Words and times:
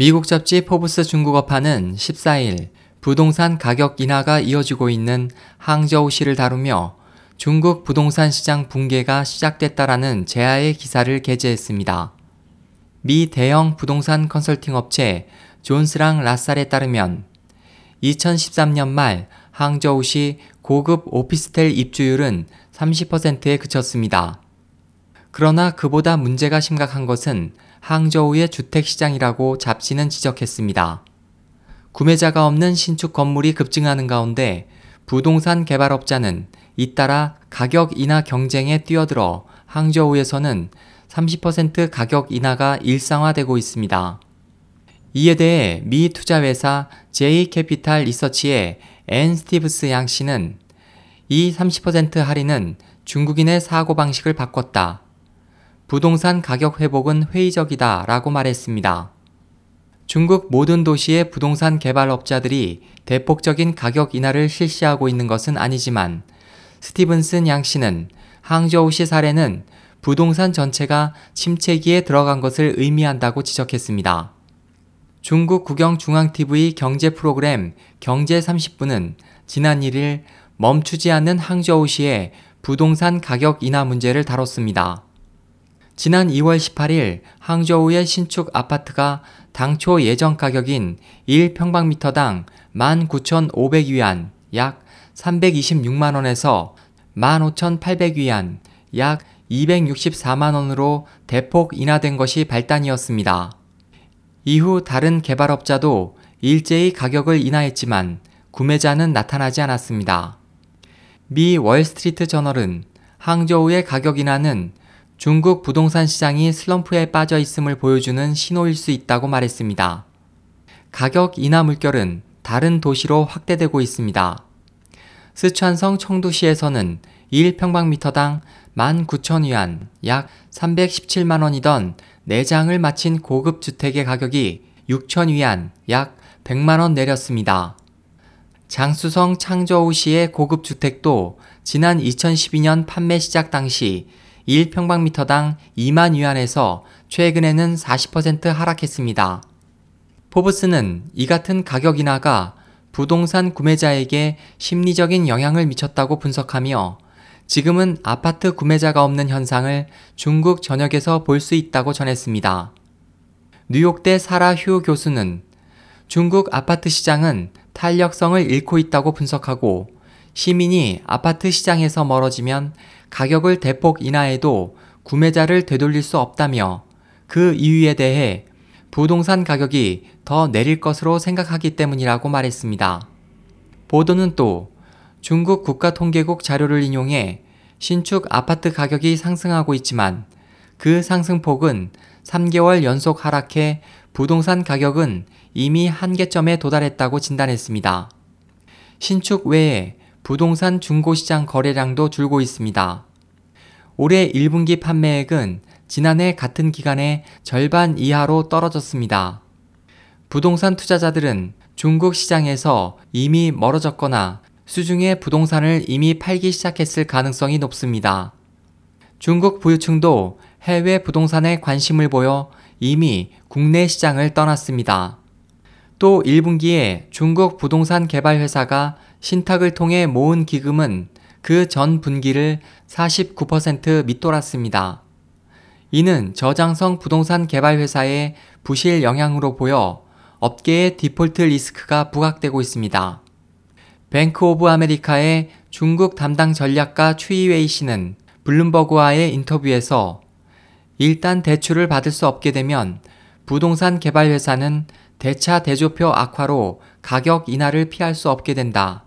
미국 0.00 0.28
잡지 0.28 0.60
포브스 0.60 1.02
중국어판은 1.02 1.96
14일 1.96 2.68
부동산 3.00 3.58
가격 3.58 4.00
인하가 4.00 4.38
이어지고 4.38 4.90
있는 4.90 5.28
항저우시를 5.56 6.36
다루며 6.36 6.94
중국 7.36 7.82
부동산 7.82 8.30
시장 8.30 8.68
붕괴가 8.68 9.24
시작됐다라는 9.24 10.24
제하의 10.26 10.74
기사를 10.74 11.20
게재했습니다. 11.20 12.12
미 13.00 13.26
대형 13.26 13.76
부동산 13.76 14.28
컨설팅 14.28 14.76
업체 14.76 15.26
존스랑 15.62 16.22
라살에 16.22 16.68
따르면 16.68 17.24
2013년 18.00 18.86
말 18.86 19.26
항저우시 19.50 20.38
고급 20.62 21.06
오피스텔 21.06 21.76
입주율은 21.76 22.46
30%에 22.70 23.56
그쳤습니다. 23.56 24.40
그러나 25.30 25.70
그보다 25.70 26.16
문제가 26.16 26.60
심각한 26.60 27.06
것은 27.06 27.52
항저우의 27.80 28.48
주택시장이라고 28.48 29.58
잡지는 29.58 30.08
지적했습니다. 30.08 31.04
구매자가 31.92 32.46
없는 32.46 32.74
신축 32.74 33.12
건물이 33.12 33.54
급증하는 33.54 34.06
가운데 34.06 34.68
부동산 35.06 35.64
개발업자는 35.64 36.46
잇따라 36.76 37.36
가격 37.50 37.98
인하 37.98 38.20
경쟁에 38.20 38.84
뛰어들어 38.84 39.46
항저우에서는 39.66 40.70
30% 41.08 41.90
가격 41.90 42.30
인하가 42.30 42.78
일상화되고 42.82 43.56
있습니다. 43.56 44.20
이에 45.14 45.34
대해 45.34 45.82
미 45.84 46.10
투자회사 46.10 46.88
제이캐피탈 47.10 48.04
리서치의 48.04 48.78
앤 49.08 49.34
스티븐슨 49.34 49.90
양 49.90 50.06
씨는 50.06 50.58
이 51.28 51.52
30% 51.56 52.18
할인은 52.18 52.76
중국인의 53.04 53.60
사고방식을 53.60 54.34
바꿨다. 54.34 55.02
부동산 55.88 56.42
가격 56.42 56.82
회복은 56.82 57.28
회의적이다 57.32 58.04
라고 58.06 58.28
말했습니다. 58.28 59.10
중국 60.06 60.48
모든 60.50 60.84
도시의 60.84 61.30
부동산 61.30 61.78
개발업자들이 61.78 62.82
대폭적인 63.06 63.74
가격 63.74 64.14
인하를 64.14 64.50
실시하고 64.50 65.08
있는 65.08 65.26
것은 65.26 65.56
아니지만 65.56 66.24
스티븐슨 66.80 67.48
양 67.48 67.62
씨는 67.62 68.10
항저우시 68.42 69.06
사례는 69.06 69.64
부동산 70.02 70.52
전체가 70.52 71.14
침체기에 71.32 72.02
들어간 72.02 72.42
것을 72.42 72.74
의미한다고 72.76 73.42
지적했습니다. 73.42 74.32
중국 75.22 75.64
국영중앙TV 75.64 76.74
경제 76.74 77.08
프로그램 77.10 77.72
경제 77.98 78.40
30분은 78.40 79.14
지난 79.46 79.80
1일 79.80 80.24
멈추지 80.58 81.10
않는 81.12 81.38
항저우시의 81.38 82.32
부동산 82.60 83.22
가격 83.22 83.62
인하 83.62 83.86
문제를 83.86 84.24
다뤘습니다. 84.24 85.07
지난 85.98 86.28
2월 86.28 86.58
18일 86.58 87.22
항저우의 87.40 88.06
신축 88.06 88.50
아파트가 88.52 89.20
당초 89.50 90.00
예정 90.00 90.36
가격인 90.36 90.96
1평방미터당 91.28 92.44
19,500위안 92.76 94.30
약 94.54 94.84
326만원에서 95.16 96.74
15,800위안 97.16 98.58
약 98.96 99.22
264만원으로 99.50 101.02
대폭 101.26 101.72
인하된 101.76 102.16
것이 102.16 102.44
발단이었습니다. 102.44 103.50
이후 104.44 104.84
다른 104.84 105.20
개발업자도 105.20 106.16
일제히 106.40 106.92
가격을 106.92 107.44
인하했지만 107.44 108.20
구매자는 108.52 109.12
나타나지 109.12 109.62
않았습니다. 109.62 110.38
미 111.26 111.56
월스트리트 111.56 112.28
저널은 112.28 112.84
항저우의 113.18 113.84
가격 113.84 114.20
인하는 114.20 114.77
중국 115.18 115.62
부동산 115.62 116.06
시장이 116.06 116.52
슬럼프에 116.52 117.06
빠져 117.06 117.38
있음을 117.38 117.74
보여주는 117.74 118.34
신호일 118.34 118.76
수 118.76 118.92
있다고 118.92 119.26
말했습니다. 119.26 120.04
가격 120.92 121.40
인하 121.40 121.64
물결은 121.64 122.22
다른 122.42 122.80
도시로 122.80 123.24
확대되고 123.24 123.80
있습니다. 123.80 124.44
스촨성 125.34 125.98
청두시에서는 125.98 127.00
1평방미터당 127.32 128.42
19,000위안 128.76 129.88
약 130.06 130.28
317만원이던 130.52 131.94
4장을 132.28 132.78
마친 132.78 133.18
고급 133.18 133.60
주택의 133.60 134.04
가격이 134.04 134.62
6,000위안 134.88 135.70
약 135.88 136.16
100만원 136.44 136.92
내렸습니다. 136.92 137.76
장수성 138.68 139.38
창저우시의 139.38 140.30
고급 140.30 140.62
주택도 140.62 141.40
지난 141.64 141.98
2012년 141.98 142.86
판매 142.86 143.18
시작 143.18 143.50
당시 143.50 144.06
1평방미터당 144.48 145.56
2만 145.76 146.14
위안에서 146.14 146.84
최근에는 147.10 147.74
40% 147.74 148.46
하락했습니다. 148.46 149.42
포브스는 150.30 151.04
이 151.12 151.26
같은 151.26 151.64
가격 151.64 152.00
인하가 152.00 152.54
부동산 152.90 153.52
구매자에게 153.52 154.38
심리적인 154.56 155.28
영향을 155.28 155.66
미쳤다고 155.66 156.18
분석하며 156.18 156.98
지금은 157.46 157.98
아파트 158.02 158.54
구매자가 158.54 159.04
없는 159.04 159.28
현상을 159.28 159.86
중국 160.16 160.62
전역에서 160.62 161.24
볼 161.24 161.40
수 161.40 161.54
있다고 161.54 161.92
전했습니다. 161.92 162.72
뉴욕대 163.68 164.18
사라 164.18 164.54
휴 164.54 164.80
교수는 164.80 165.42
중국 166.08 166.54
아파트 166.54 166.88
시장은 166.88 167.50
탄력성을 167.74 168.50
잃고 168.50 168.78
있다고 168.78 169.12
분석하고 169.12 169.97
시민이 170.38 171.00
아파트 171.04 171.50
시장에서 171.50 172.04
멀어지면 172.04 172.72
가격을 173.10 173.58
대폭 173.58 174.06
인하해도 174.06 174.76
구매자를 175.02 175.66
되돌릴 175.66 176.00
수 176.00 176.16
없다며 176.16 176.84
그 177.26 177.54
이유에 177.54 177.94
대해 177.94 178.44
부동산 178.92 179.42
가격이 179.42 180.04
더 180.24 180.46
내릴 180.46 180.78
것으로 180.78 181.18
생각하기 181.18 181.74
때문이라고 181.74 182.28
말했습니다. 182.28 183.08
보도는 183.88 184.36
또 184.36 184.70
중국 185.20 185.64
국가통계국 185.64 186.44
자료를 186.44 186.84
인용해 186.84 187.42
신축 187.80 188.24
아파트 188.30 188.72
가격이 188.72 189.16
상승하고 189.16 189.74
있지만 189.74 190.24
그 190.76 191.02
상승폭은 191.02 191.90
3개월 192.22 192.84
연속 192.84 193.24
하락해 193.24 193.82
부동산 194.12 194.62
가격은 194.62 195.26
이미 195.54 195.88
한계점에 195.88 196.58
도달했다고 196.60 197.18
진단했습니다. 197.18 198.10
신축 199.00 199.48
외에 199.48 199.98
부동산 200.28 200.78
중고시장 200.78 201.46
거래량도 201.46 202.10
줄고 202.10 202.42
있습니다. 202.42 203.06
올해 203.96 204.30
1분기 204.30 204.78
판매액은 204.78 205.62
지난해 205.88 206.34
같은 206.34 206.70
기간에 206.70 207.24
절반 207.42 207.96
이하로 207.96 208.50
떨어졌습니다. 208.50 209.40
부동산 210.28 210.76
투자자들은 210.76 211.54
중국 211.76 212.14
시장에서 212.14 212.98
이미 213.10 213.52
멀어졌거나 213.52 214.42
수중의 214.66 215.20
부동산을 215.20 215.86
이미 215.88 216.18
팔기 216.18 216.52
시작했을 216.52 217.04
가능성이 217.06 217.56
높습니다. 217.56 218.34
중국 219.18 219.60
부유층도 219.60 220.40
해외 220.64 221.02
부동산에 221.02 221.60
관심을 221.60 222.10
보여 222.10 222.50
이미 222.80 223.30
국내 223.48 223.86
시장을 223.86 224.34
떠났습니다. 224.34 225.16
또 225.98 226.22
1분기에 226.22 227.10
중국 227.10 227.56
부동산 227.56 228.06
개발 228.06 228.36
회사가 228.36 228.96
신탁을 229.20 229.72
통해 229.72 230.06
모은 230.06 230.46
기금은 230.46 231.08
그 231.42 231.66
전 231.66 232.00
분기를 232.00 232.60
49% 232.88 234.04
밑돌았습니다. 234.04 235.02
이는 235.90 236.34
저장성 236.34 236.98
부동산 236.98 237.46
개발 237.46 237.78
회사의 237.78 238.34
부실 238.62 239.02
영향으로 239.02 239.56
보여 239.56 240.02
업계의 240.40 240.96
디폴트 240.96 241.42
리스크가 241.42 242.10
부각되고 242.10 242.60
있습니다. 242.60 243.22
뱅크 244.10 244.44
오브 244.44 244.68
아메리카의 244.68 245.50
중국 245.70 246.14
담당 246.14 246.52
전략가 246.52 247.16
추이웨이 247.16 247.66
씨는 247.66 248.16
블룸버그와의 248.44 249.32
인터뷰에서 249.34 250.20
일단 250.98 251.42
대출을 251.42 251.88
받을 251.88 252.12
수 252.12 252.26
없게 252.26 252.52
되면 252.52 253.00
부동산 253.46 254.00
개발 254.00 254.26
회사는 254.26 254.86
대차 255.18 255.60
대조표 255.60 256.08
악화로 256.08 256.80
가격 257.02 257.48
인하를 257.48 257.86
피할 257.86 258.14
수 258.14 258.30
없게 258.30 258.54
된다. 258.54 259.04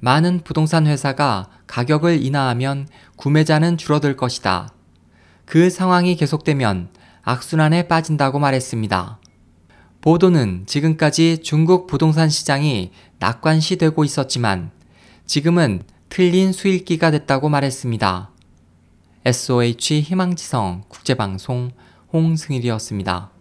많은 0.00 0.40
부동산 0.42 0.86
회사가 0.86 1.48
가격을 1.66 2.24
인하하면 2.24 2.88
구매자는 3.16 3.76
줄어들 3.76 4.16
것이다. 4.16 4.72
그 5.44 5.70
상황이 5.70 6.16
계속되면 6.16 6.88
악순환에 7.22 7.86
빠진다고 7.86 8.38
말했습니다. 8.38 9.20
보도는 10.00 10.64
지금까지 10.66 11.42
중국 11.42 11.86
부동산 11.86 12.30
시장이 12.30 12.90
낙관시되고 13.18 14.02
있었지만 14.04 14.70
지금은 15.26 15.82
틀린 16.08 16.52
수익기가 16.52 17.10
됐다고 17.10 17.50
말했습니다. 17.50 18.30
SOH 19.26 20.00
희망지성 20.00 20.84
국제방송 20.88 21.72
홍승일이었습니다. 22.12 23.39